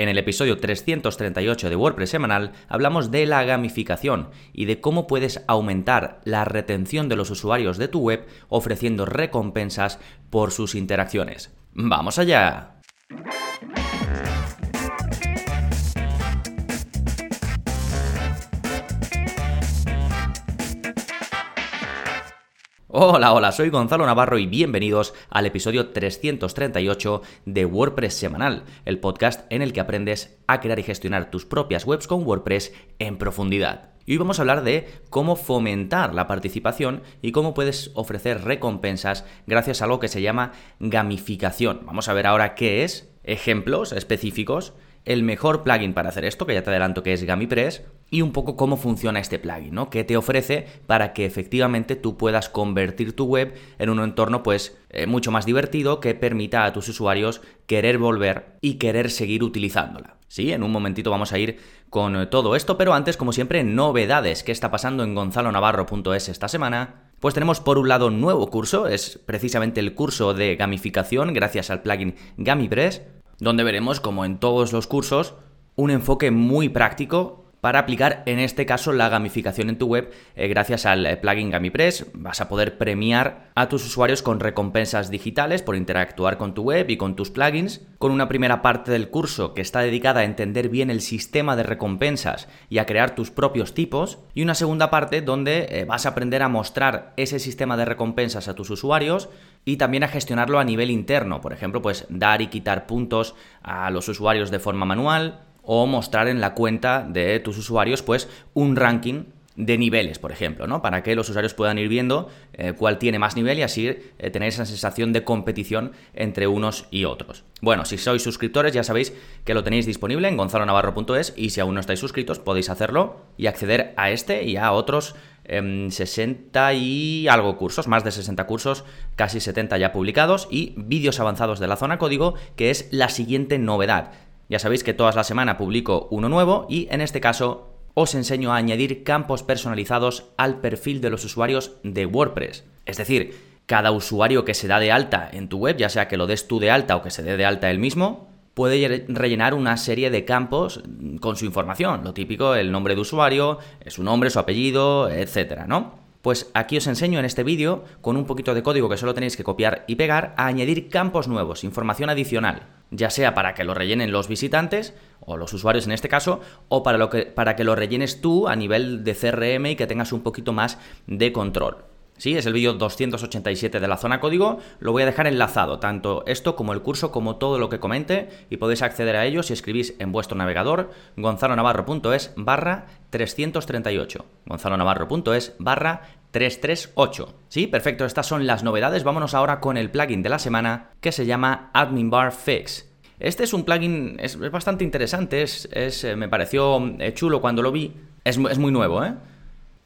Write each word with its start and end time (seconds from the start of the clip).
En 0.00 0.08
el 0.08 0.16
episodio 0.16 0.56
338 0.56 1.68
de 1.68 1.76
WordPress 1.76 2.08
semanal 2.08 2.52
hablamos 2.68 3.10
de 3.10 3.26
la 3.26 3.44
gamificación 3.44 4.30
y 4.54 4.64
de 4.64 4.80
cómo 4.80 5.06
puedes 5.06 5.44
aumentar 5.46 6.22
la 6.24 6.46
retención 6.46 7.10
de 7.10 7.16
los 7.16 7.28
usuarios 7.28 7.76
de 7.76 7.88
tu 7.88 8.00
web 8.00 8.26
ofreciendo 8.48 9.04
recompensas 9.04 9.98
por 10.30 10.52
sus 10.52 10.74
interacciones. 10.74 11.54
¡Vamos 11.74 12.18
allá! 12.18 12.80
Hola, 22.92 23.32
hola, 23.32 23.52
soy 23.52 23.70
Gonzalo 23.70 24.04
Navarro 24.04 24.36
y 24.36 24.48
bienvenidos 24.48 25.14
al 25.28 25.46
episodio 25.46 25.90
338 25.90 27.22
de 27.44 27.64
WordPress 27.64 28.14
Semanal, 28.14 28.64
el 28.84 28.98
podcast 28.98 29.46
en 29.52 29.62
el 29.62 29.72
que 29.72 29.78
aprendes 29.78 30.40
a 30.48 30.58
crear 30.58 30.76
y 30.80 30.82
gestionar 30.82 31.30
tus 31.30 31.46
propias 31.46 31.86
webs 31.86 32.08
con 32.08 32.26
WordPress 32.26 32.74
en 32.98 33.16
profundidad. 33.16 33.90
Y 34.06 34.12
hoy 34.14 34.18
vamos 34.18 34.40
a 34.40 34.42
hablar 34.42 34.64
de 34.64 34.88
cómo 35.08 35.36
fomentar 35.36 36.16
la 36.16 36.26
participación 36.26 37.04
y 37.22 37.30
cómo 37.30 37.54
puedes 37.54 37.92
ofrecer 37.94 38.42
recompensas 38.42 39.24
gracias 39.46 39.80
a 39.80 39.84
algo 39.84 40.00
que 40.00 40.08
se 40.08 40.20
llama 40.20 40.50
gamificación. 40.80 41.82
Vamos 41.84 42.08
a 42.08 42.12
ver 42.12 42.26
ahora 42.26 42.56
qué 42.56 42.82
es, 42.82 43.08
ejemplos 43.22 43.92
específicos 43.92 44.72
el 45.04 45.22
mejor 45.22 45.62
plugin 45.62 45.94
para 45.94 46.08
hacer 46.08 46.24
esto, 46.24 46.46
que 46.46 46.54
ya 46.54 46.62
te 46.62 46.70
adelanto 46.70 47.02
que 47.02 47.12
es 47.12 47.22
GamiPress, 47.22 47.84
y 48.10 48.22
un 48.22 48.32
poco 48.32 48.56
cómo 48.56 48.76
funciona 48.76 49.20
este 49.20 49.38
plugin, 49.38 49.74
¿no? 49.74 49.88
¿Qué 49.88 50.04
te 50.04 50.16
ofrece 50.16 50.66
para 50.86 51.12
que 51.12 51.24
efectivamente 51.24 51.96
tú 51.96 52.16
puedas 52.16 52.48
convertir 52.48 53.14
tu 53.14 53.24
web 53.26 53.54
en 53.78 53.90
un 53.90 54.00
entorno 54.00 54.42
pues 54.42 54.76
eh, 54.90 55.06
mucho 55.06 55.30
más 55.30 55.46
divertido 55.46 56.00
que 56.00 56.14
permita 56.14 56.64
a 56.64 56.72
tus 56.72 56.88
usuarios 56.88 57.40
querer 57.66 57.98
volver 57.98 58.56
y 58.60 58.74
querer 58.74 59.10
seguir 59.10 59.42
utilizándola. 59.44 60.16
Sí, 60.28 60.52
en 60.52 60.62
un 60.62 60.70
momentito 60.70 61.10
vamos 61.10 61.32
a 61.32 61.38
ir 61.38 61.58
con 61.88 62.16
eh, 62.16 62.26
todo 62.26 62.56
esto, 62.56 62.76
pero 62.76 62.94
antes, 62.94 63.16
como 63.16 63.32
siempre, 63.32 63.64
novedades. 63.64 64.42
¿Qué 64.42 64.52
está 64.52 64.70
pasando 64.70 65.02
en 65.02 65.14
gonzalonavarro.es 65.14 66.28
esta 66.28 66.48
semana? 66.48 67.10
Pues 67.20 67.34
tenemos 67.34 67.60
por 67.60 67.78
un 67.78 67.88
lado 67.88 68.06
un 68.06 68.20
nuevo 68.20 68.48
curso, 68.48 68.86
es 68.86 69.20
precisamente 69.26 69.80
el 69.80 69.94
curso 69.94 70.34
de 70.34 70.56
gamificación 70.56 71.34
gracias 71.34 71.70
al 71.70 71.82
plugin 71.82 72.14
GamiPress 72.38 73.02
donde 73.40 73.64
veremos, 73.64 74.00
como 74.00 74.24
en 74.24 74.38
todos 74.38 74.72
los 74.72 74.86
cursos, 74.86 75.34
un 75.74 75.90
enfoque 75.90 76.30
muy 76.30 76.68
práctico 76.68 77.49
para 77.60 77.80
aplicar 77.80 78.22
en 78.26 78.38
este 78.38 78.66
caso 78.66 78.92
la 78.92 79.08
gamificación 79.08 79.68
en 79.68 79.78
tu 79.78 79.86
web 79.86 80.12
eh, 80.34 80.48
gracias 80.48 80.86
al 80.86 81.06
eh, 81.06 81.16
plugin 81.16 81.50
GamiPress. 81.50 82.06
Vas 82.14 82.40
a 82.40 82.48
poder 82.48 82.78
premiar 82.78 83.50
a 83.54 83.68
tus 83.68 83.84
usuarios 83.84 84.22
con 84.22 84.40
recompensas 84.40 85.10
digitales 85.10 85.62
por 85.62 85.76
interactuar 85.76 86.38
con 86.38 86.54
tu 86.54 86.62
web 86.62 86.88
y 86.88 86.96
con 86.96 87.16
tus 87.16 87.30
plugins, 87.30 87.86
con 87.98 88.12
una 88.12 88.28
primera 88.28 88.62
parte 88.62 88.90
del 88.90 89.10
curso 89.10 89.54
que 89.54 89.60
está 89.60 89.80
dedicada 89.80 90.20
a 90.20 90.24
entender 90.24 90.68
bien 90.68 90.90
el 90.90 91.00
sistema 91.00 91.56
de 91.56 91.62
recompensas 91.62 92.48
y 92.68 92.78
a 92.78 92.86
crear 92.86 93.14
tus 93.14 93.30
propios 93.30 93.74
tipos, 93.74 94.18
y 94.34 94.42
una 94.42 94.54
segunda 94.54 94.90
parte 94.90 95.20
donde 95.22 95.66
eh, 95.70 95.84
vas 95.84 96.06
a 96.06 96.10
aprender 96.10 96.42
a 96.42 96.48
mostrar 96.48 97.12
ese 97.16 97.38
sistema 97.38 97.76
de 97.76 97.84
recompensas 97.84 98.48
a 98.48 98.54
tus 98.54 98.70
usuarios 98.70 99.28
y 99.64 99.76
también 99.76 100.04
a 100.04 100.08
gestionarlo 100.08 100.58
a 100.58 100.64
nivel 100.64 100.90
interno, 100.90 101.40
por 101.40 101.52
ejemplo, 101.52 101.82
pues 101.82 102.06
dar 102.08 102.40
y 102.40 102.46
quitar 102.46 102.86
puntos 102.86 103.34
a 103.62 103.90
los 103.90 104.08
usuarios 104.08 104.50
de 104.50 104.58
forma 104.58 104.86
manual 104.86 105.49
o 105.72 105.86
mostrar 105.86 106.26
en 106.26 106.40
la 106.40 106.54
cuenta 106.54 107.06
de 107.08 107.38
tus 107.38 107.56
usuarios 107.56 108.02
pues 108.02 108.28
un 108.54 108.74
ranking 108.74 109.26
de 109.54 109.78
niveles, 109.78 110.18
por 110.18 110.32
ejemplo, 110.32 110.66
¿no? 110.66 110.82
Para 110.82 111.04
que 111.04 111.14
los 111.14 111.28
usuarios 111.28 111.54
puedan 111.54 111.78
ir 111.78 111.86
viendo 111.86 112.28
eh, 112.54 112.72
cuál 112.76 112.98
tiene 112.98 113.20
más 113.20 113.36
nivel 113.36 113.60
y 113.60 113.62
así 113.62 113.86
eh, 113.86 114.30
tener 114.32 114.48
esa 114.48 114.66
sensación 114.66 115.12
de 115.12 115.22
competición 115.22 115.92
entre 116.12 116.48
unos 116.48 116.86
y 116.90 117.04
otros. 117.04 117.44
Bueno, 117.60 117.84
si 117.84 117.98
sois 117.98 118.20
suscriptores 118.20 118.72
ya 118.72 118.82
sabéis 118.82 119.12
que 119.44 119.54
lo 119.54 119.62
tenéis 119.62 119.86
disponible 119.86 120.26
en 120.26 120.36
gonzalonavarro.es 120.36 121.34
y 121.36 121.50
si 121.50 121.60
aún 121.60 121.74
no 121.74 121.80
estáis 121.80 122.00
suscritos 122.00 122.40
podéis 122.40 122.68
hacerlo 122.68 123.20
y 123.36 123.46
acceder 123.46 123.94
a 123.96 124.10
este 124.10 124.42
y 124.42 124.56
a 124.56 124.72
otros 124.72 125.14
60 125.46 126.72
em, 126.72 126.78
y 126.82 127.28
algo 127.28 127.56
cursos, 127.56 127.86
más 127.86 128.02
de 128.02 128.10
60 128.10 128.44
cursos, 128.48 128.84
casi 129.14 129.38
70 129.38 129.78
ya 129.78 129.92
publicados 129.92 130.48
y 130.50 130.74
vídeos 130.76 131.20
avanzados 131.20 131.60
de 131.60 131.68
la 131.68 131.76
zona 131.76 131.98
código, 131.98 132.34
que 132.56 132.70
es 132.70 132.88
la 132.90 133.08
siguiente 133.08 133.56
novedad. 133.58 134.10
Ya 134.50 134.58
sabéis 134.58 134.82
que 134.82 134.94
todas 134.94 135.14
las 135.14 135.28
semanas 135.28 135.56
publico 135.56 136.08
uno 136.10 136.28
nuevo 136.28 136.66
y 136.68 136.88
en 136.90 137.00
este 137.00 137.20
caso 137.20 137.68
os 137.94 138.16
enseño 138.16 138.52
a 138.52 138.56
añadir 138.56 139.04
campos 139.04 139.44
personalizados 139.44 140.24
al 140.36 140.60
perfil 140.60 141.00
de 141.00 141.08
los 141.10 141.24
usuarios 141.24 141.76
de 141.84 142.04
WordPress. 142.04 142.64
Es 142.84 142.96
decir, 142.96 143.36
cada 143.66 143.92
usuario 143.92 144.44
que 144.44 144.54
se 144.54 144.66
da 144.66 144.80
de 144.80 144.90
alta 144.90 145.30
en 145.32 145.48
tu 145.48 145.58
web, 145.58 145.76
ya 145.76 145.88
sea 145.88 146.08
que 146.08 146.16
lo 146.16 146.26
des 146.26 146.48
tú 146.48 146.58
de 146.58 146.72
alta 146.72 146.96
o 146.96 147.02
que 147.02 147.12
se 147.12 147.22
dé 147.22 147.36
de 147.36 147.44
alta 147.44 147.70
él 147.70 147.78
mismo, 147.78 148.28
puede 148.54 149.06
rellenar 149.06 149.54
una 149.54 149.76
serie 149.76 150.10
de 150.10 150.24
campos 150.24 150.82
con 151.20 151.36
su 151.36 151.44
información. 151.44 152.02
Lo 152.02 152.12
típico, 152.12 152.56
el 152.56 152.72
nombre 152.72 152.96
de 152.96 153.02
usuario, 153.02 153.58
su 153.86 154.02
nombre, 154.02 154.30
su 154.30 154.40
apellido, 154.40 155.08
etcétera, 155.08 155.68
¿no? 155.68 155.99
Pues 156.22 156.50
aquí 156.52 156.76
os 156.76 156.86
enseño 156.86 157.18
en 157.18 157.24
este 157.24 157.44
vídeo, 157.44 157.84
con 158.02 158.16
un 158.16 158.26
poquito 158.26 158.54
de 158.54 158.62
código 158.62 158.88
que 158.88 158.98
solo 158.98 159.14
tenéis 159.14 159.36
que 159.36 159.44
copiar 159.44 159.84
y 159.86 159.96
pegar, 159.96 160.34
a 160.36 160.46
añadir 160.46 160.88
campos 160.90 161.28
nuevos, 161.28 161.64
información 161.64 162.10
adicional, 162.10 162.68
ya 162.90 163.08
sea 163.08 163.34
para 163.34 163.54
que 163.54 163.64
lo 163.64 163.72
rellenen 163.72 164.12
los 164.12 164.28
visitantes, 164.28 164.94
o 165.20 165.36
los 165.36 165.52
usuarios 165.54 165.86
en 165.86 165.92
este 165.92 166.08
caso, 166.08 166.40
o 166.68 166.82
para, 166.82 167.08
que, 167.08 167.22
para 167.22 167.56
que 167.56 167.64
lo 167.64 167.74
rellenes 167.74 168.20
tú 168.20 168.48
a 168.48 168.56
nivel 168.56 169.02
de 169.02 169.14
CRM 169.14 169.66
y 169.66 169.76
que 169.76 169.86
tengas 169.86 170.12
un 170.12 170.20
poquito 170.20 170.52
más 170.52 170.78
de 171.06 171.32
control. 171.32 171.89
Sí, 172.20 172.36
es 172.36 172.44
el 172.44 172.52
vídeo 172.52 172.74
287 172.74 173.80
de 173.80 173.88
la 173.88 173.96
zona 173.96 174.20
código. 174.20 174.58
Lo 174.78 174.92
voy 174.92 175.04
a 175.04 175.06
dejar 175.06 175.26
enlazado, 175.26 175.78
tanto 175.78 176.22
esto 176.26 176.54
como 176.54 176.74
el 176.74 176.82
curso, 176.82 177.10
como 177.10 177.36
todo 177.36 177.58
lo 177.58 177.70
que 177.70 177.80
comente, 177.80 178.28
y 178.50 178.58
podéis 178.58 178.82
acceder 178.82 179.16
a 179.16 179.24
ello 179.24 179.42
si 179.42 179.54
escribís 179.54 179.94
en 179.98 180.12
vuestro 180.12 180.36
navegador 180.36 180.90
gonzalonavarro.es 181.16 182.34
barra 182.36 182.88
338. 183.08 184.26
gonzalonavarro.es 184.44 185.54
barra 185.58 186.02
338. 186.32 187.34
Sí, 187.48 187.66
perfecto, 187.66 188.04
estas 188.04 188.26
son 188.26 188.46
las 188.46 188.64
novedades. 188.64 189.02
Vámonos 189.02 189.32
ahora 189.32 189.58
con 189.60 189.78
el 189.78 189.90
plugin 189.90 190.22
de 190.22 190.28
la 190.28 190.38
semana 190.38 190.90
que 191.00 191.12
se 191.12 191.24
llama 191.24 191.70
Admin 191.72 192.10
Bar 192.10 192.32
Fix. 192.32 192.86
Este 193.18 193.44
es 193.44 193.54
un 193.54 193.64
plugin, 193.64 194.18
es, 194.20 194.38
bastante 194.50 194.84
interesante, 194.84 195.40
es, 195.40 195.66
eh, 195.72 196.16
me 196.16 196.28
pareció 196.28 196.86
eh, 196.98 197.14
chulo 197.14 197.40
cuando 197.40 197.62
lo 197.62 197.72
vi. 197.72 197.94
Es, 198.24 198.36
es 198.36 198.58
muy 198.58 198.72
nuevo, 198.72 199.02
¿eh? 199.02 199.14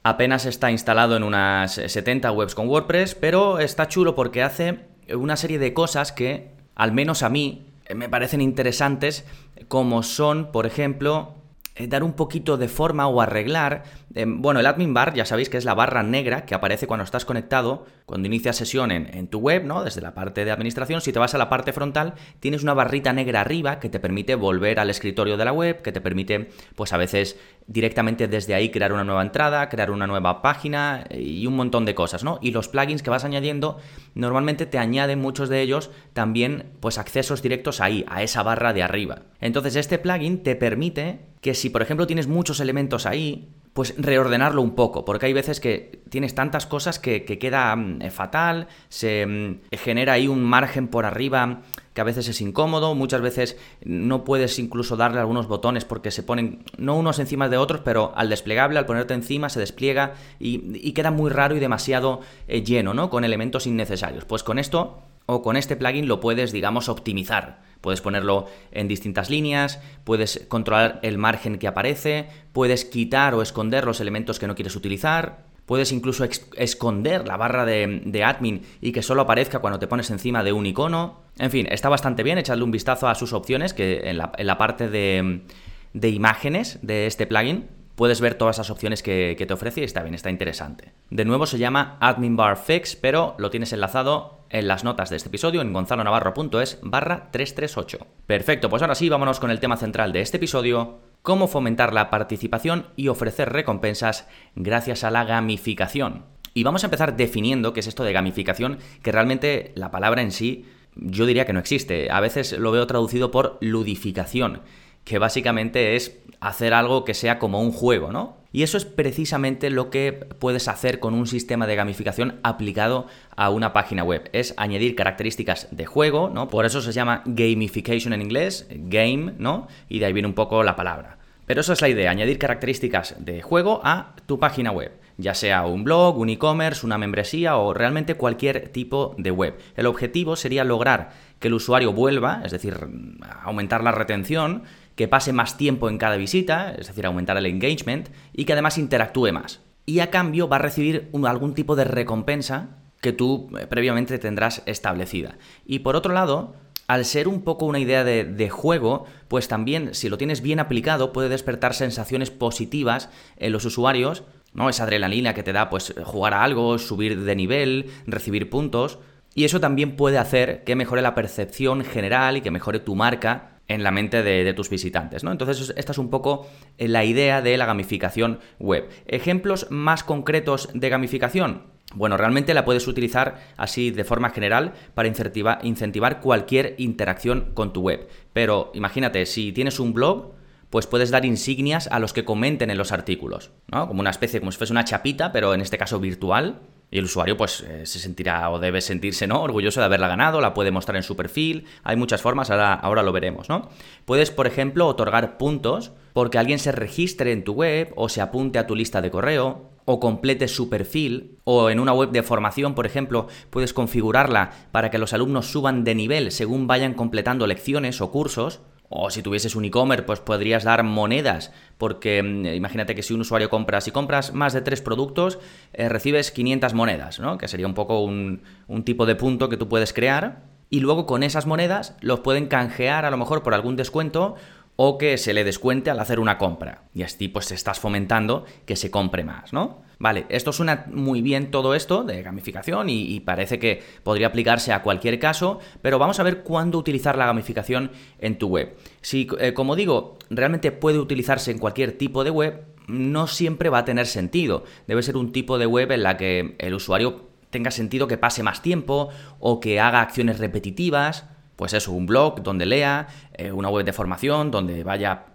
Apenas 0.06 0.44
está 0.44 0.70
instalado 0.70 1.16
en 1.16 1.22
unas 1.22 1.72
70 1.72 2.30
webs 2.30 2.54
con 2.54 2.68
WordPress, 2.68 3.14
pero 3.14 3.58
está 3.58 3.88
chulo 3.88 4.14
porque 4.14 4.42
hace 4.42 4.80
una 5.16 5.34
serie 5.34 5.58
de 5.58 5.72
cosas 5.72 6.12
que, 6.12 6.50
al 6.74 6.92
menos 6.92 7.22
a 7.22 7.30
mí, 7.30 7.72
me 7.94 8.10
parecen 8.10 8.42
interesantes, 8.42 9.24
como 9.66 10.02
son, 10.02 10.52
por 10.52 10.66
ejemplo, 10.66 11.36
dar 11.76 12.04
un 12.04 12.12
poquito 12.12 12.56
de 12.56 12.68
forma 12.68 13.06
o 13.08 13.20
arreglar. 13.20 13.82
Em, 14.14 14.40
bueno, 14.40 14.60
el 14.60 14.66
admin 14.66 14.94
bar 14.94 15.12
ya 15.14 15.24
sabéis 15.24 15.48
que 15.48 15.56
es 15.56 15.64
la 15.64 15.74
barra 15.74 16.02
negra 16.02 16.46
que 16.46 16.54
aparece 16.54 16.86
cuando 16.86 17.04
estás 17.04 17.24
conectado, 17.24 17.86
cuando 18.06 18.26
inicias 18.26 18.56
sesión 18.56 18.92
en, 18.92 19.28
tu 19.28 19.40
web, 19.40 19.64
¿no? 19.64 19.82
Desde 19.82 20.00
la 20.00 20.14
parte 20.14 20.44
de 20.44 20.52
administración. 20.52 21.00
Si 21.00 21.12
te 21.12 21.18
vas 21.18 21.34
a 21.34 21.38
la 21.38 21.48
parte 21.48 21.72
frontal, 21.72 22.14
tienes 22.38 22.62
una 22.62 22.74
barrita 22.74 23.12
negra 23.12 23.40
arriba 23.40 23.80
que 23.80 23.88
te 23.88 23.98
permite 23.98 24.36
volver 24.36 24.78
al 24.78 24.90
escritorio 24.90 25.36
de 25.36 25.44
la 25.44 25.52
web, 25.52 25.82
que 25.82 25.90
te 25.90 26.00
permite, 26.00 26.50
pues 26.76 26.92
a 26.92 26.96
veces 26.96 27.38
directamente 27.66 28.28
desde 28.28 28.54
ahí 28.54 28.70
crear 28.70 28.92
una 28.92 29.04
nueva 29.04 29.22
entrada, 29.22 29.68
crear 29.68 29.90
una 29.90 30.06
nueva 30.06 30.42
página 30.42 31.04
eh, 31.08 31.20
y 31.20 31.46
un 31.46 31.56
montón 31.56 31.84
de 31.84 31.94
cosas, 31.94 32.22
¿no? 32.22 32.38
Y 32.42 32.52
los 32.52 32.68
plugins 32.68 33.02
que 33.02 33.10
vas 33.10 33.24
añadiendo, 33.24 33.78
normalmente 34.14 34.66
te 34.66 34.78
añaden 34.78 35.20
muchos 35.20 35.48
de 35.48 35.62
ellos 35.62 35.90
también, 36.12 36.70
pues 36.80 36.98
accesos 36.98 37.42
directos 37.42 37.80
ahí, 37.80 38.04
a 38.08 38.22
esa 38.22 38.42
barra 38.42 38.72
de 38.72 38.82
arriba. 38.82 39.22
Entonces 39.40 39.76
este 39.76 39.98
plugin 39.98 40.42
te 40.42 40.56
permite 40.56 41.20
que 41.44 41.52
si 41.52 41.68
por 41.68 41.82
ejemplo 41.82 42.06
tienes 42.06 42.26
muchos 42.26 42.58
elementos 42.58 43.04
ahí, 43.04 43.50
pues 43.74 43.94
reordenarlo 43.98 44.62
un 44.62 44.74
poco, 44.74 45.04
porque 45.04 45.26
hay 45.26 45.34
veces 45.34 45.60
que 45.60 46.00
tienes 46.08 46.34
tantas 46.34 46.64
cosas 46.64 46.98
que, 46.98 47.26
queda 47.26 47.76
mm, 47.76 48.00
eh, 48.00 48.10
fatal, 48.10 48.66
se 48.88 49.26
mm, 49.26 49.76
genera 49.76 50.14
ahí 50.14 50.26
un 50.26 50.42
margen 50.42 50.88
por 50.88 51.04
arriba 51.04 51.60
que 51.92 52.00
a 52.00 52.04
veces 52.04 52.28
es 52.28 52.40
incómodo, 52.40 52.94
muchas 52.94 53.20
veces 53.20 53.58
no 53.84 54.24
puedes 54.24 54.58
incluso 54.58 54.96
darle 54.96 55.20
algunos 55.20 55.46
botones 55.46 55.84
porque 55.84 56.10
se 56.10 56.22
ponen 56.22 56.64
no 56.78 56.96
unos 56.96 57.18
encima 57.18 57.50
de 57.50 57.58
otros, 57.58 57.82
pero 57.84 58.14
al 58.16 58.30
desplegable, 58.30 58.78
al 58.78 58.86
ponerte 58.86 59.12
encima, 59.12 59.50
se 59.50 59.60
despliega 59.60 60.14
y, 60.40 60.92
queda 60.92 61.10
muy 61.10 61.30
raro 61.30 61.54
y 61.56 61.60
demasiado 61.60 62.22
eh, 62.48 62.62
lleno, 62.62 62.94
¿no? 62.94 63.10
Con 63.10 63.22
elementos 63.22 63.66
innecesarios. 63.66 64.24
Pues 64.24 64.42
con 64.42 64.58
esto 64.58 65.02
o 65.26 65.42
con 65.42 65.56
este 65.56 65.76
plugin 65.76 66.08
lo 66.08 66.20
puedes, 66.20 66.52
digamos, 66.52 66.88
optimizar. 66.88 67.62
Puedes 67.80 68.00
ponerlo 68.00 68.46
en 68.72 68.88
distintas 68.88 69.28
líneas, 69.28 69.80
puedes 70.04 70.46
controlar 70.48 71.00
el 71.02 71.18
margen 71.18 71.58
que 71.58 71.68
aparece, 71.68 72.28
puedes 72.52 72.84
quitar 72.84 73.34
o 73.34 73.42
esconder 73.42 73.84
los 73.84 74.00
elementos 74.00 74.38
que 74.38 74.46
no 74.46 74.54
quieres 74.54 74.74
utilizar, 74.74 75.44
puedes 75.66 75.92
incluso 75.92 76.26
esconder 76.56 77.26
la 77.26 77.36
barra 77.36 77.64
de, 77.64 78.24
admin 78.24 78.62
y 78.80 78.92
que 78.92 79.02
solo 79.02 79.22
aparezca 79.22 79.58
cuando 79.58 79.78
te 79.78 79.86
pones 79.86 80.10
encima 80.10 80.42
de 80.42 80.52
un 80.52 80.64
icono. 80.64 81.24
En 81.38 81.50
fin, 81.50 81.66
está 81.70 81.88
bastante 81.88 82.22
bien, 82.22 82.38
echadle 82.38 82.64
un 82.64 82.70
vistazo 82.70 83.08
a 83.08 83.14
sus 83.14 83.32
opciones 83.32 83.74
que 83.74 84.08
en 84.08 84.16
la, 84.18 84.58
parte 84.58 84.88
de, 84.88 85.42
de 85.92 86.08
imágenes 86.08 86.78
de 86.80 87.06
este 87.06 87.26
plugin 87.26 87.68
puedes 87.96 88.20
ver 88.20 88.34
todas 88.34 88.58
las 88.58 88.70
opciones 88.70 89.02
que, 89.02 89.36
te 89.36 89.54
ofrece 89.54 89.80
y 89.80 89.84
está 89.84 90.02
bien, 90.02 90.14
está 90.14 90.30
interesante. 90.30 90.92
De 91.10 91.24
nuevo 91.24 91.46
se 91.46 91.58
llama 91.58 91.96
Admin 92.00 92.36
Bar 92.36 92.56
Fix, 92.56 92.96
pero 92.96 93.34
lo 93.38 93.50
tienes 93.50 93.72
enlazado 93.72 94.44
en 94.50 94.68
las 94.68 94.84
notas 94.84 95.10
de 95.10 95.16
este 95.16 95.28
episodio 95.28 95.62
en 95.62 95.72
gonzalonavarro.es 95.72 96.78
barra 96.82 97.30
338. 97.30 98.06
Perfecto, 98.26 98.68
pues 98.68 98.82
ahora 98.82 98.94
sí, 98.94 99.08
vámonos 99.08 99.40
con 99.40 99.50
el 99.50 99.60
tema 99.60 99.76
central 99.76 100.12
de 100.12 100.20
este 100.20 100.36
episodio, 100.36 100.98
cómo 101.22 101.48
fomentar 101.48 101.92
la 101.92 102.10
participación 102.10 102.86
y 102.96 103.08
ofrecer 103.08 103.52
recompensas 103.52 104.28
gracias 104.54 105.04
a 105.04 105.10
la 105.10 105.24
gamificación. 105.24 106.24
Y 106.52 106.62
vamos 106.62 106.84
a 106.84 106.86
empezar 106.86 107.16
definiendo 107.16 107.72
qué 107.72 107.80
es 107.80 107.88
esto 107.88 108.04
de 108.04 108.12
gamificación, 108.12 108.78
que 109.02 109.10
realmente 109.10 109.72
la 109.74 109.90
palabra 109.90 110.22
en 110.22 110.30
sí 110.30 110.66
yo 110.96 111.26
diría 111.26 111.44
que 111.44 111.52
no 111.52 111.58
existe. 111.58 112.10
A 112.10 112.20
veces 112.20 112.52
lo 112.52 112.70
veo 112.70 112.86
traducido 112.86 113.30
por 113.30 113.58
ludificación, 113.60 114.60
que 115.04 115.18
básicamente 115.18 115.96
es 115.96 116.18
hacer 116.40 116.74
algo 116.74 117.04
que 117.04 117.14
sea 117.14 117.38
como 117.38 117.60
un 117.60 117.72
juego, 117.72 118.12
¿no? 118.12 118.36
Y 118.52 118.62
eso 118.62 118.76
es 118.76 118.84
precisamente 118.84 119.68
lo 119.68 119.90
que 119.90 120.12
puedes 120.12 120.68
hacer 120.68 121.00
con 121.00 121.14
un 121.14 121.26
sistema 121.26 121.66
de 121.66 121.74
gamificación 121.74 122.38
aplicado 122.44 123.06
a 123.34 123.50
una 123.50 123.72
página 123.72 124.04
web. 124.04 124.30
Es 124.32 124.54
añadir 124.56 124.94
características 124.94 125.68
de 125.72 125.86
juego, 125.86 126.30
¿no? 126.30 126.48
Por 126.48 126.64
eso 126.64 126.80
se 126.80 126.92
llama 126.92 127.22
gamification 127.26 128.12
en 128.12 128.22
inglés, 128.22 128.68
game, 128.70 129.34
¿no? 129.38 129.66
Y 129.88 129.98
de 129.98 130.06
ahí 130.06 130.12
viene 130.12 130.28
un 130.28 130.34
poco 130.34 130.62
la 130.62 130.76
palabra. 130.76 131.18
Pero 131.46 131.60
eso 131.60 131.72
es 131.72 131.82
la 131.82 131.88
idea, 131.88 132.10
añadir 132.10 132.38
características 132.38 133.16
de 133.18 133.42
juego 133.42 133.80
a 133.84 134.14
tu 134.26 134.38
página 134.38 134.70
web, 134.70 134.92
ya 135.18 135.34
sea 135.34 135.66
un 135.66 135.84
blog, 135.84 136.16
un 136.16 136.30
e-commerce, 136.30 136.86
una 136.86 136.96
membresía 136.96 137.56
o 137.56 137.74
realmente 137.74 138.14
cualquier 138.14 138.68
tipo 138.68 139.14
de 139.18 139.30
web. 139.30 139.58
El 139.76 139.86
objetivo 139.86 140.36
sería 140.36 140.64
lograr 140.64 141.10
que 141.40 141.48
el 141.48 141.54
usuario 141.54 141.92
vuelva, 141.92 142.40
es 142.44 142.52
decir, 142.52 142.78
aumentar 143.42 143.84
la 143.84 143.92
retención, 143.92 144.62
que 144.96 145.08
pase 145.08 145.32
más 145.32 145.56
tiempo 145.56 145.88
en 145.88 145.98
cada 145.98 146.16
visita, 146.16 146.74
es 146.78 146.86
decir, 146.86 147.06
aumentar 147.06 147.36
el 147.36 147.46
engagement, 147.46 148.08
y 148.32 148.44
que 148.44 148.52
además 148.52 148.78
interactúe 148.78 149.32
más. 149.32 149.60
Y 149.86 150.00
a 150.00 150.10
cambio 150.10 150.48
va 150.48 150.56
a 150.56 150.60
recibir 150.60 151.10
algún 151.24 151.54
tipo 151.54 151.76
de 151.76 151.84
recompensa 151.84 152.78
que 153.00 153.12
tú 153.12 153.50
eh, 153.58 153.66
previamente 153.66 154.18
tendrás 154.18 154.62
establecida. 154.66 155.36
Y 155.66 155.80
por 155.80 155.96
otro 155.96 156.14
lado, 156.14 156.54
al 156.86 157.04
ser 157.04 157.28
un 157.28 157.42
poco 157.42 157.66
una 157.66 157.78
idea 157.78 158.04
de, 158.04 158.50
juego, 158.50 159.04
pues 159.28 159.48
también 159.48 159.94
si 159.94 160.08
lo 160.08 160.18
tienes 160.18 160.40
bien 160.42 160.60
aplicado 160.60 161.12
puede 161.12 161.28
despertar 161.28 161.74
sensaciones 161.74 162.30
positivas 162.30 163.10
en 163.36 163.52
los 163.52 163.64
usuarios, 163.64 164.22
¿no? 164.52 164.68
Esa 164.68 164.84
adrenalina 164.84 165.34
que 165.34 165.42
te 165.42 165.52
da 165.52 165.70
pues 165.70 165.94
jugar 166.04 166.34
a 166.34 166.44
algo, 166.44 166.78
subir 166.78 167.22
de 167.22 167.36
nivel, 167.36 167.90
recibir 168.06 168.50
puntos. 168.50 168.98
Y 169.34 169.44
eso 169.44 169.60
también 169.60 169.96
puede 169.96 170.18
hacer 170.18 170.62
que 170.64 170.76
mejore 170.76 171.02
la 171.02 171.14
percepción 171.14 171.84
general 171.84 172.36
y 172.36 172.40
que 172.40 172.50
mejore 172.50 172.78
tu 172.78 172.94
marca 172.94 173.53
en 173.68 173.82
la 173.82 173.90
mente 173.90 174.22
de, 174.22 174.52
tus 174.54 174.70
visitantes. 174.70 175.24
¿no? 175.24 175.32
Entonces, 175.32 175.72
esta 175.76 175.92
es 175.92 175.98
un 175.98 176.10
poco 176.10 176.46
eh, 176.78 176.88
la 176.88 177.04
idea 177.04 177.42
de 177.42 177.56
la 177.56 177.66
gamificación 177.66 178.40
web. 178.58 178.88
Ejemplos 179.06 179.66
más 179.70 180.04
concretos 180.04 180.68
de 180.74 180.88
gamificación. 180.88 181.74
Bueno, 181.94 182.16
realmente 182.16 182.54
la 182.54 182.64
puedes 182.64 182.88
utilizar 182.88 183.40
así 183.56 183.90
de 183.90 184.04
forma 184.04 184.30
general 184.30 184.72
para 184.94 185.08
incentivar, 185.08 186.20
cualquier 186.20 186.74
interacción 186.78 187.52
con 187.54 187.72
tu 187.72 187.82
web. 187.82 188.08
Pero 188.32 188.72
imagínate, 188.74 189.26
si 189.26 189.52
tienes 189.52 189.78
un 189.78 189.92
blog, 189.92 190.32
pues 190.70 190.86
puedes 190.86 191.10
dar 191.10 191.24
insignias 191.24 191.86
a 191.86 192.00
los 192.00 192.12
que 192.12 192.24
comenten 192.24 192.70
en 192.70 192.78
los 192.78 192.90
artículos, 192.90 193.52
¿no? 193.70 193.86
Como 193.86 194.00
una 194.00 194.10
especie, 194.10 194.40
como 194.40 194.50
si 194.50 194.58
fuese 194.58 194.72
una 194.72 194.84
chapita, 194.84 195.30
pero 195.30 195.54
en 195.54 195.60
este 195.60 195.78
caso 195.78 196.00
virtual, 196.00 196.62
y 196.94 196.98
el 196.98 197.06
usuario 197.06 197.36
pues 197.36 197.60
eh, 197.62 197.86
se 197.86 197.98
sentirá 197.98 198.48
o 198.50 198.60
debe 198.60 198.80
sentirse 198.80 199.26
¿no? 199.26 199.42
orgulloso 199.42 199.80
de 199.80 199.86
haberla 199.86 200.06
ganado, 200.06 200.40
la 200.40 200.54
puede 200.54 200.70
mostrar 200.70 200.94
en 200.94 201.02
su 201.02 201.16
perfil, 201.16 201.64
hay 201.82 201.96
muchas 201.96 202.22
formas, 202.22 202.52
ahora, 202.52 202.72
ahora 202.72 203.02
lo 203.02 203.10
veremos, 203.10 203.48
¿no? 203.48 203.68
Puedes, 204.04 204.30
por 204.30 204.46
ejemplo, 204.46 204.86
otorgar 204.86 205.36
puntos 205.36 205.90
porque 206.12 206.38
alguien 206.38 206.60
se 206.60 206.70
registre 206.70 207.32
en 207.32 207.42
tu 207.42 207.54
web 207.54 207.92
o 207.96 208.08
se 208.08 208.20
apunte 208.20 208.60
a 208.60 208.68
tu 208.68 208.76
lista 208.76 209.02
de 209.02 209.10
correo 209.10 209.72
o 209.86 209.98
complete 209.98 210.46
su 210.46 210.70
perfil, 210.70 211.40
o 211.42 211.68
en 211.68 211.80
una 211.80 211.92
web 211.92 212.10
de 212.10 212.22
formación, 212.22 212.76
por 212.76 212.86
ejemplo, 212.86 213.26
puedes 213.50 213.72
configurarla 213.72 214.52
para 214.70 214.90
que 214.92 214.98
los 214.98 215.12
alumnos 215.12 215.50
suban 215.50 215.82
de 215.82 215.96
nivel 215.96 216.30
según 216.30 216.68
vayan 216.68 216.94
completando 216.94 217.48
lecciones 217.48 218.00
o 218.00 218.12
cursos, 218.12 218.60
o 218.96 219.10
si 219.10 219.22
tuvieses 219.22 219.56
un 219.56 219.64
e-commerce, 219.64 220.04
pues 220.04 220.20
podrías 220.20 220.62
dar 220.62 220.84
monedas, 220.84 221.52
porque 221.78 222.22
mm, 222.22 222.46
imagínate 222.54 222.94
que 222.94 223.02
si 223.02 223.12
un 223.12 223.22
usuario 223.22 223.50
compra, 223.50 223.80
si 223.80 223.90
compras 223.90 224.32
más 224.32 224.52
de 224.52 224.60
tres 224.60 224.80
productos, 224.82 225.40
eh, 225.72 225.88
recibes 225.88 226.30
500 226.30 226.74
monedas, 226.74 227.18
¿no? 227.18 227.36
Que 227.36 227.48
sería 227.48 227.66
un 227.66 227.74
poco 227.74 228.04
un, 228.04 228.42
un 228.68 228.84
tipo 228.84 229.04
de 229.04 229.16
punto 229.16 229.48
que 229.48 229.56
tú 229.56 229.68
puedes 229.68 229.92
crear. 229.92 230.44
Y 230.70 230.78
luego 230.78 231.06
con 231.06 231.24
esas 231.24 231.44
monedas 231.44 231.96
los 232.00 232.20
pueden 232.20 232.46
canjear 232.46 233.04
a 233.04 233.10
lo 233.10 233.16
mejor 233.16 233.42
por 233.42 233.54
algún 233.54 233.74
descuento 233.74 234.36
o 234.76 234.98
que 234.98 235.18
se 235.18 235.32
le 235.34 235.44
descuente 235.44 235.90
al 235.90 236.00
hacer 236.00 236.20
una 236.20 236.38
compra. 236.38 236.84
Y 236.94 237.02
así 237.02 237.28
pues 237.28 237.52
estás 237.52 237.78
fomentando 237.78 238.44
que 238.66 238.76
se 238.76 238.90
compre 238.90 239.24
más, 239.24 239.52
¿no? 239.52 239.82
Vale, 239.98 240.26
esto 240.28 240.52
suena 240.52 240.86
muy 240.92 241.22
bien 241.22 241.50
todo 241.50 241.74
esto 241.74 242.02
de 242.02 242.22
gamificación 242.22 242.90
y, 242.90 243.20
parece 243.20 243.58
que 243.58 243.82
podría 244.02 244.26
aplicarse 244.26 244.72
a 244.72 244.82
cualquier 244.82 245.18
caso, 245.18 245.60
pero 245.82 245.98
vamos 245.98 246.18
a 246.18 246.24
ver 246.24 246.42
cuándo 246.42 246.78
utilizar 246.78 247.16
la 247.16 247.26
gamificación 247.26 247.92
en 248.18 248.36
tu 248.36 248.48
web. 248.48 248.76
Si, 249.00 249.28
eh, 249.38 249.54
como 249.54 249.76
digo, 249.76 250.18
realmente 250.30 250.72
puede 250.72 250.98
utilizarse 250.98 251.52
en 251.52 251.58
cualquier 251.58 251.92
tipo 251.92 252.24
de 252.24 252.30
web, 252.30 252.64
no 252.88 253.28
siempre 253.28 253.70
va 253.70 253.78
a 253.78 253.84
tener 253.84 254.06
sentido. 254.06 254.64
Debe 254.86 255.02
ser 255.02 255.16
un 255.16 255.32
tipo 255.32 255.58
de 255.58 255.66
web 255.66 255.92
en 255.92 256.02
la 256.02 256.16
que 256.16 256.56
el 256.58 256.74
usuario 256.74 257.28
tenga 257.50 257.70
sentido 257.70 258.08
que 258.08 258.18
pase 258.18 258.42
más 258.42 258.62
tiempo 258.62 259.10
o 259.38 259.60
que 259.60 259.78
haga 259.80 260.00
acciones 260.00 260.38
repetitivas 260.38 261.26
pues 261.56 261.72
eso, 261.72 261.92
un 261.92 262.06
blog 262.06 262.42
donde 262.42 262.66
lea, 262.66 263.08
eh, 263.34 263.52
una 263.52 263.68
web 263.68 263.84
de 263.84 263.92
formación 263.92 264.50
donde 264.50 264.82
vaya 264.84 265.26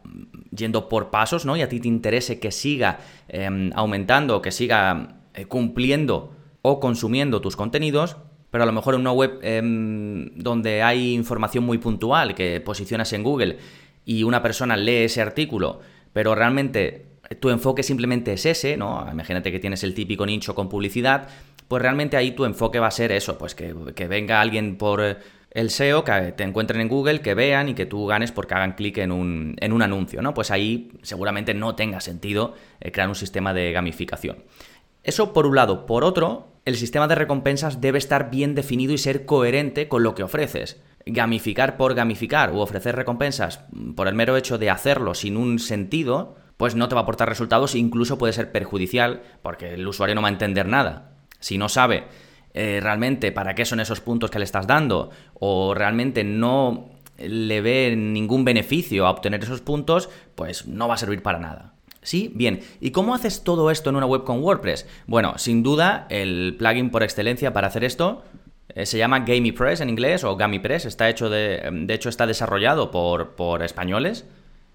yendo 0.55 0.89
por 0.89 1.09
pasos, 1.09 1.45
¿no? 1.45 1.55
Y 1.55 1.61
a 1.61 1.69
ti 1.69 1.79
te 1.79 1.87
interese 1.87 2.39
que 2.39 2.51
siga 2.51 2.99
em, 3.27 3.71
aumentando, 3.75 4.41
que 4.41 4.51
siga 4.51 5.19
eh, 5.33 5.45
cumpliendo 5.45 6.33
o 6.61 6.79
consumiendo 6.79 7.41
tus 7.41 7.55
contenidos, 7.55 8.17
pero 8.51 8.63
a 8.63 8.67
lo 8.67 8.73
mejor 8.73 8.95
en 8.95 9.01
una 9.01 9.11
web 9.11 9.39
em, 9.41 10.31
donde 10.35 10.81
hay 10.81 11.13
información 11.13 11.63
muy 11.63 11.77
puntual 11.77 12.35
que 12.35 12.59
posicionas 12.61 13.13
en 13.13 13.23
Google 13.23 13.57
y 14.05 14.23
una 14.23 14.41
persona 14.41 14.75
lee 14.75 15.03
ese 15.03 15.21
artículo, 15.21 15.79
pero 16.11 16.35
realmente 16.35 17.05
tu 17.39 17.49
enfoque 17.49 17.83
simplemente 17.83 18.33
es 18.33 18.45
ese, 18.45 18.75
¿no? 18.75 19.07
Imagínate 19.11 19.51
que 19.51 19.59
tienes 19.59 19.83
el 19.83 19.93
típico 19.93 20.25
nicho 20.25 20.55
con 20.55 20.67
publicidad, 20.67 21.29
pues 21.67 21.81
realmente 21.81 22.17
ahí 22.17 22.31
tu 22.31 22.45
enfoque 22.45 22.79
va 22.79 22.87
a 22.87 22.91
ser 22.91 23.11
eso, 23.11 23.37
pues 23.37 23.53
que, 23.53 23.75
que 23.95 24.07
venga 24.07 24.41
alguien 24.41 24.77
por 24.77 25.19
el 25.51 25.71
SEO, 25.71 26.03
que 26.03 26.33
te 26.33 26.43
encuentren 26.43 26.81
en 26.81 26.87
Google, 26.87 27.21
que 27.21 27.33
vean 27.33 27.69
y 27.69 27.73
que 27.73 27.85
tú 27.85 28.05
ganes 28.05 28.31
porque 28.31 28.53
hagan 28.53 28.73
clic 28.73 28.97
en 28.99 29.11
un, 29.11 29.55
en 29.59 29.73
un 29.73 29.81
anuncio, 29.81 30.21
¿no? 30.21 30.33
Pues 30.33 30.51
ahí 30.51 30.91
seguramente 31.01 31.53
no 31.53 31.75
tenga 31.75 32.01
sentido 32.01 32.53
eh, 32.79 32.91
crear 32.91 33.09
un 33.09 33.15
sistema 33.15 33.53
de 33.53 33.71
gamificación. 33.71 34.43
Eso 35.03 35.33
por 35.33 35.47
un 35.47 35.55
lado. 35.55 35.85
Por 35.85 36.03
otro, 36.03 36.47
el 36.65 36.75
sistema 36.75 37.07
de 37.07 37.15
recompensas 37.15 37.81
debe 37.81 37.97
estar 37.97 38.29
bien 38.29 38.53
definido 38.53 38.93
y 38.93 38.97
ser 38.97 39.25
coherente 39.25 39.87
con 39.87 40.03
lo 40.03 40.13
que 40.13 40.23
ofreces. 40.23 40.81
Gamificar 41.05 41.77
por 41.77 41.95
gamificar 41.95 42.51
o 42.51 42.59
ofrecer 42.59 42.95
recompensas 42.95 43.61
por 43.95 44.07
el 44.07 44.13
mero 44.13 44.37
hecho 44.37 44.57
de 44.57 44.69
hacerlo 44.69 45.15
sin 45.15 45.37
un 45.37 45.57
sentido, 45.57 46.35
pues 46.57 46.75
no 46.75 46.89
te 46.89 46.95
va 46.95 47.01
a 47.01 47.03
aportar 47.03 47.29
resultados 47.29 47.73
e 47.73 47.79
incluso 47.79 48.17
puede 48.17 48.33
ser 48.33 48.51
perjudicial 48.51 49.23
porque 49.41 49.73
el 49.73 49.87
usuario 49.87 50.13
no 50.13 50.21
va 50.21 50.27
a 50.27 50.31
entender 50.31 50.67
nada. 50.67 51.13
Si 51.39 51.57
no 51.57 51.69
sabe 51.69 52.03
eh, 52.53 52.79
realmente 52.81 53.31
para 53.31 53.55
qué 53.55 53.65
son 53.65 53.79
esos 53.79 54.01
puntos 54.01 54.31
que 54.31 54.39
le 54.39 54.45
estás 54.45 54.67
dando 54.67 55.11
o 55.33 55.73
realmente 55.73 56.23
no 56.23 56.89
le 57.17 57.61
ve 57.61 57.95
ningún 57.95 58.45
beneficio 58.45 59.05
a 59.05 59.11
obtener 59.11 59.43
esos 59.43 59.61
puntos, 59.61 60.09
pues 60.35 60.67
no 60.67 60.87
va 60.87 60.95
a 60.95 60.97
servir 60.97 61.21
para 61.21 61.39
nada. 61.39 61.73
¿Sí? 62.01 62.31
Bien. 62.33 62.61
¿Y 62.79 62.91
cómo 62.91 63.13
haces 63.13 63.43
todo 63.43 63.71
esto 63.71 63.89
en 63.89 63.97
una 63.97 64.05
web 64.05 64.23
con 64.23 64.41
WordPress? 64.41 64.87
Bueno, 65.05 65.37
sin 65.37 65.63
duda, 65.63 66.07
el 66.09 66.55
plugin 66.57 66.91
por 66.91 67.03
excelencia 67.03 67.51
para 67.51 67.67
hacer 67.67 67.83
esto 67.83 68.23
eh, 68.73 68.85
se 68.85 68.97
llama 68.97 69.19
GamiPress 69.19 69.81
en 69.81 69.89
inglés 69.89 70.23
o 70.23 70.37
GamiPress. 70.37 70.85
Está 70.85 71.09
hecho 71.09 71.29
de, 71.29 71.69
de 71.71 71.93
hecho, 71.93 72.07
está 72.07 72.25
desarrollado 72.25 72.89
por, 72.89 73.35
por 73.35 73.63
españoles. 73.63 74.25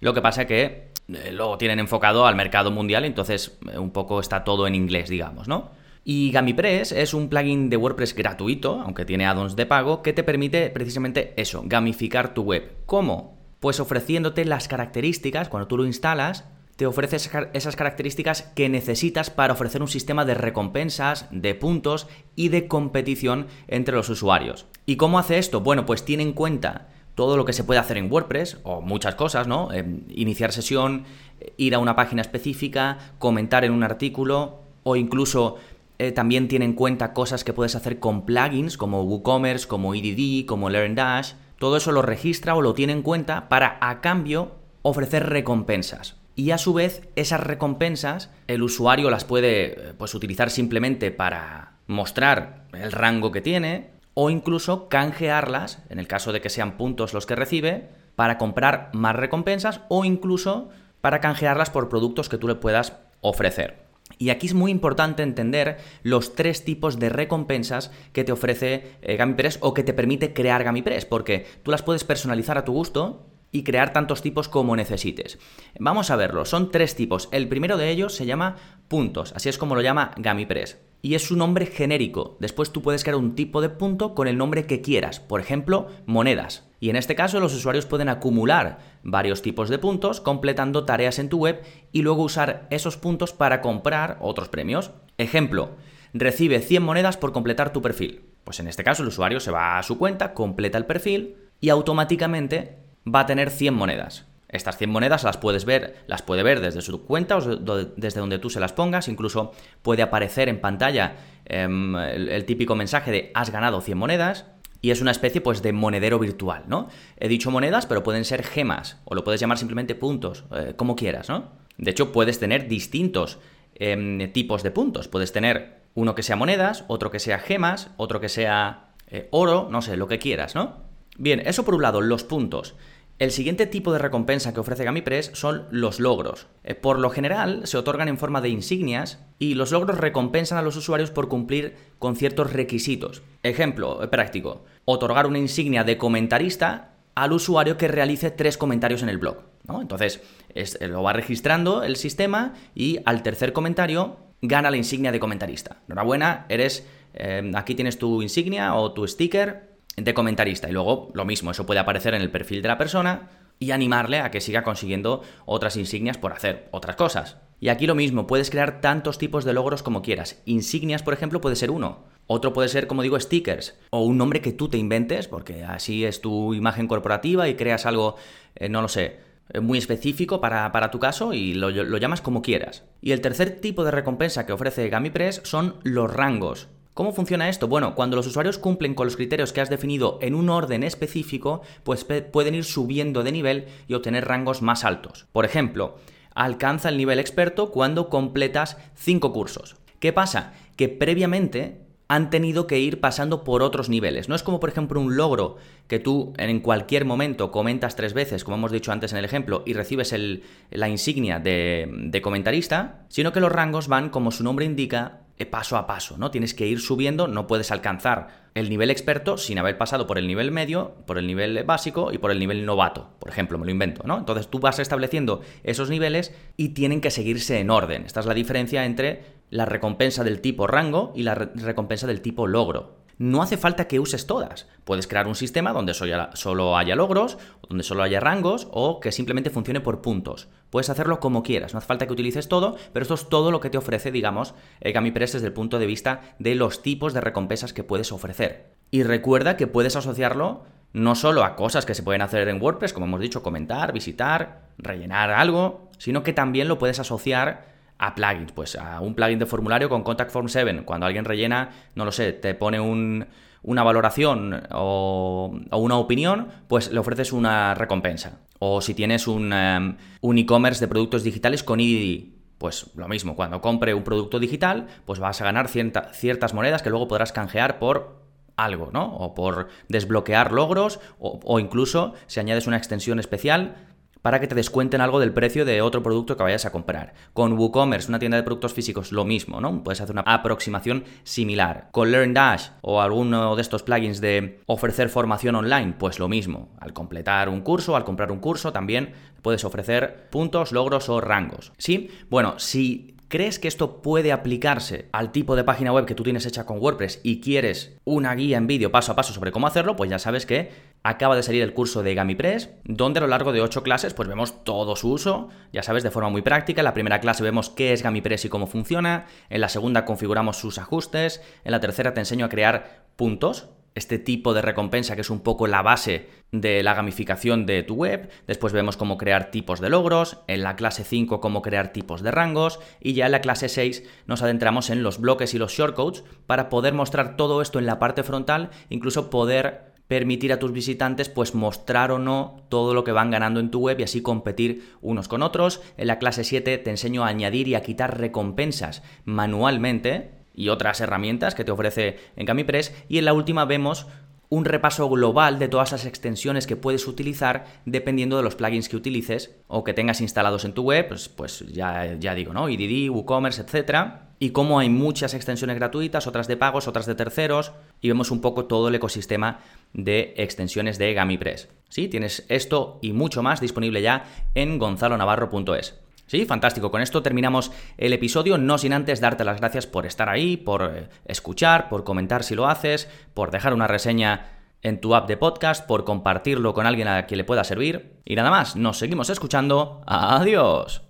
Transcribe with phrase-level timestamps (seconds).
[0.00, 4.44] Lo que pasa que eh, lo tienen enfocado al mercado mundial, entonces un poco está
[4.44, 5.70] todo en inglés, digamos, ¿no?
[6.04, 10.22] Y GamiPress es un plugin de WordPress gratuito, aunque tiene add-ons de pago, que te
[10.22, 12.72] permite precisamente eso, gamificar tu web.
[12.84, 13.38] ¿Cómo?
[13.58, 16.44] Pues ofreciéndote las características, cuando tú lo instalas,
[16.76, 22.06] te ofrece esas características que necesitas para ofrecer un sistema de recompensas, de puntos
[22.36, 24.66] y de competición entre los usuarios.
[24.84, 25.60] ¿Y cómo hace esto?
[25.60, 29.14] Bueno, pues tiene en cuenta todo lo que se puede hacer en WordPress, o muchas
[29.14, 29.72] cosas, ¿no?
[29.72, 31.04] Em, iniciar sesión,
[31.56, 35.56] ir a una página específica, comentar en un artículo, o incluso
[35.98, 40.46] eh, también tiene en cuenta cosas que puedes hacer con plugins como WooCommerce, como EDD,
[40.46, 41.34] como LearnDash.
[41.58, 46.16] Todo eso lo registra o lo tiene en cuenta para a cambio ofrecer recompensas.
[46.36, 51.74] y a su vez esas recompensas el usuario las puede eh, pues, utilizar simplemente para
[51.86, 57.14] mostrar el rango que tiene o incluso canjearlas, en el caso de que sean puntos
[57.14, 60.68] los que recibe, para comprar más recompensas o incluso
[61.00, 63.83] para canjearlas por productos que tú le puedas ofrecer.
[64.18, 69.16] Y aquí es muy importante entender los tres tipos de recompensas que te ofrece eh,
[69.16, 73.26] GamiPress o que te permite crear GamiPress, porque tú las puedes personalizar a tu gusto
[73.50, 75.38] y crear tantos tipos como necesites.
[75.78, 77.28] Vamos a verlo, son tres tipos.
[77.30, 78.56] El primero de ellos se llama
[78.88, 80.78] puntos, así es como lo llama GamiPress.
[81.04, 82.38] Y es un nombre genérico.
[82.40, 85.88] Después tú puedes crear un tipo de punto con el nombre que quieras, por ejemplo,
[86.06, 86.66] monedas.
[86.80, 91.28] Y en este caso los usuarios pueden acumular varios tipos de puntos completando tareas en
[91.28, 94.92] tu web y luego usar esos puntos para comprar otros premios.
[95.18, 95.72] Ejemplo,
[96.14, 98.22] recibe 100 monedas por completar tu perfil.
[98.42, 101.68] Pues en este caso el usuario se va a su cuenta, completa el perfil y
[101.68, 104.24] automáticamente va a tener 100 monedas.
[104.54, 108.38] Estas 100 monedas las puedes ver, las puede ver desde su cuenta o desde donde
[108.38, 109.50] tú se las pongas, incluso
[109.82, 114.46] puede aparecer en pantalla em, el, típico mensaje de has ganado 100 monedas
[114.80, 116.88] y es una especie pues de monedero virtual, ¿no?
[117.18, 120.94] He dicho monedas, pero pueden ser gemas o lo puedes llamar simplemente puntos, eh, como
[120.94, 121.50] quieras, ¿no?
[121.76, 123.40] De hecho, puedes tener distintos
[123.74, 125.08] em, tipos de puntos.
[125.08, 129.66] Puedes tener uno que sea monedas, otro que sea gemas, otro que sea eh, oro,
[129.68, 130.84] no sé, lo que quieras, ¿no?
[131.16, 132.76] Bien, eso por un lado, los puntos.
[133.20, 136.48] El siguiente tipo de recompensa que ofrece GamiPress son los logros.
[136.64, 140.62] Eh, por lo general se otorgan en forma de insignias y los logros recompensan a
[140.62, 143.22] los usuarios por cumplir con ciertos requisitos.
[143.44, 149.08] Ejemplo eh, práctico, otorgar una insignia de comentarista al usuario que realice tres comentarios en
[149.08, 149.44] el blog.
[149.68, 150.20] Entonces
[150.52, 155.82] eh, lo va registrando el sistema y al tercer comentario gana la insignia de comentarista.
[155.86, 156.84] Enhorabuena, eres,
[157.54, 160.68] aquí tienes tu insignia o tu sticker de comentarista.
[160.68, 164.18] Y luego lo mismo, eso puede aparecer en el perfil de la persona y animarle
[164.20, 167.36] a que siga consiguiendo otras insignias por hacer otras cosas.
[167.60, 170.42] Y aquí lo mismo, puedes crear tantos tipos de logros como quieras.
[170.44, 172.04] Insignias, por ejemplo, puede ser uno.
[172.26, 173.78] Otro puede ser, como digo, stickers.
[173.90, 177.86] O un nombre que tú te inventes, porque así es tu imagen corporativa y creas
[177.86, 178.16] algo,
[178.56, 179.20] eh, no lo sé,
[179.50, 182.84] eh, muy específico para, tu caso y lo, lo, llamas como quieras.
[183.00, 186.68] Y el tercer tipo de recompensa que ofrece GamiPress son los rangos.
[186.94, 187.66] ¿Cómo funciona esto?
[187.66, 191.62] Bueno, cuando los usuarios cumplen con los criterios que has definido en un orden específico,
[191.82, 195.26] pues pueden ir subiendo de nivel y obtener rangos más altos.
[195.32, 195.96] Por ejemplo,
[196.36, 199.74] alcanza el nivel experto cuando completas 5 cursos.
[199.98, 200.52] ¿Qué pasa?
[200.76, 204.28] Que previamente han tenido que ir pasando por otros niveles.
[204.28, 205.56] No es como, por ejemplo, un logro
[205.88, 209.64] que tú en cualquier momento comentas tres veces, como hemos dicho antes en el ejemplo,
[209.66, 210.14] y recibes
[210.70, 215.76] la insignia de, de comentarista, sino que los rangos van, como su nombre indica, paso
[215.76, 216.30] a paso, ¿no?
[216.30, 220.28] Tienes que ir subiendo, no puedes alcanzar el nivel experto sin haber pasado por el
[220.28, 223.72] nivel medio, por el nivel básico y por el nivel novato, por ejemplo, me lo
[223.72, 224.16] invento, ¿no?
[224.16, 228.04] Entonces tú vas estableciendo esos niveles y tienen que seguirse en orden.
[228.06, 232.46] Esta es la diferencia entre la recompensa del tipo rango y la recompensa del tipo
[232.46, 233.03] logro.
[233.18, 234.68] No hace falta que uses todas.
[234.84, 239.50] Puedes crear un sistema donde solo haya logros, donde solo haya rangos o que simplemente
[239.50, 240.48] funcione por puntos.
[240.70, 243.60] Puedes hacerlo como quieras, no hace falta que utilices todo, pero esto es todo lo
[243.60, 247.20] que te ofrece, digamos, el GamiPress desde el punto de vista de los tipos de
[247.20, 248.74] recompensas que puedes ofrecer.
[248.90, 252.92] Y recuerda que puedes asociarlo no solo a cosas que se pueden hacer en WordPress,
[252.92, 258.52] como hemos dicho, comentar, visitar, rellenar algo, sino que también lo puedes asociar a plugins,
[258.52, 260.82] pues a un plugin de formulario con Contact Form 7.
[260.84, 266.98] Cuando alguien rellena, no lo sé, te pone una valoración o, una opinión, pues le
[266.98, 268.40] ofreces una recompensa.
[268.58, 273.36] O si tienes un, em, un e-commerce de productos digitales con EDD, pues lo mismo,
[273.36, 277.78] cuando compre un producto digital, pues vas a ganar ciertas monedas que luego podrás canjear
[277.78, 278.22] por
[278.56, 279.16] algo, ¿no?
[279.16, 283.93] O por desbloquear logros, o, o incluso si añades una extensión especial,
[284.24, 287.12] para que te descuenten algo del precio de otro producto que vayas a comprar.
[287.34, 289.84] Con WooCommerce, una tienda de productos físicos, lo mismo, ¿no?
[289.84, 291.88] Puedes hacer una aproximación similar.
[291.90, 296.70] Con LearnDash o alguno de estos plugins de ofrecer formación online, pues lo mismo.
[296.80, 299.12] Al completar un curso, al comprar un curso, también
[299.42, 301.74] puedes ofrecer puntos, logros o rangos.
[301.76, 302.08] ¿Sí?
[302.30, 306.46] Bueno, si ¿Crees que esto puede aplicarse al tipo de página web que tú tienes
[306.46, 309.96] hecha con WordPress y quieres una guía en vídeo paso a paso sobre cómo hacerlo?
[309.96, 310.70] Pues ya sabes que
[311.04, 314.26] acaba de salir el curso de GamiPress, donde a lo largo de 8 clases pues
[314.26, 316.80] vemos todo su uso, ya sabes, de forma muy práctica.
[316.80, 320.56] En la primera clase vemos qué es GamiPress y cómo funciona, en la segunda configuramos
[320.56, 325.20] sus ajustes, en la tercera te enseño a crear puntos este tipo de recompensa que
[325.20, 328.28] es un poco la base de la gamificación de tu web.
[328.46, 332.30] Después vemos cómo crear tipos de logros, en la clase 5 cómo crear tipos de
[332.30, 336.24] rangos y ya en la clase 6 nos adentramos en los bloques y los shortcodes
[336.46, 341.28] para poder mostrar todo esto en la parte frontal, incluso poder permitir a tus visitantes
[341.28, 344.94] pues mostrar o no todo lo que van ganando en tu web y así competir
[345.00, 345.80] unos con otros.
[345.96, 351.00] En la clase 7 te enseño a añadir y a quitar recompensas manualmente y otras
[351.00, 354.06] herramientas que te ofrece en GamiPress y en la última vemos
[354.50, 358.96] un repaso global de todas las extensiones que puedes utilizar dependiendo de los plugins que
[358.96, 362.68] utilices o que tengas instalados en tu web, pues, pues ya, ya digo, ¿no?
[362.68, 367.72] IDD, WooCommerce, etcétera y cómo hay muchas extensiones gratuitas, otras de pagos, otras de terceros,
[368.00, 369.60] y vemos un poco todo el ecosistema
[369.94, 371.68] de extensiones de GamiPress.
[371.88, 374.24] Sí, tienes esto y mucho más disponible ya
[374.54, 376.00] en gonzalonavarro.es.
[376.26, 376.90] Sí, fantástico.
[376.90, 380.82] Con esto terminamos el episodio, no sin antes darte las gracias por estar ahí, por
[380.82, 384.50] eh, escuchar, por comentar si lo haces, por dejar una reseña
[384.82, 388.20] en tu app de podcast, por compartirlo con alguien a quien le pueda servir.
[388.24, 390.02] Y nada más, nos seguimos escuchando.
[390.06, 391.02] Adiós.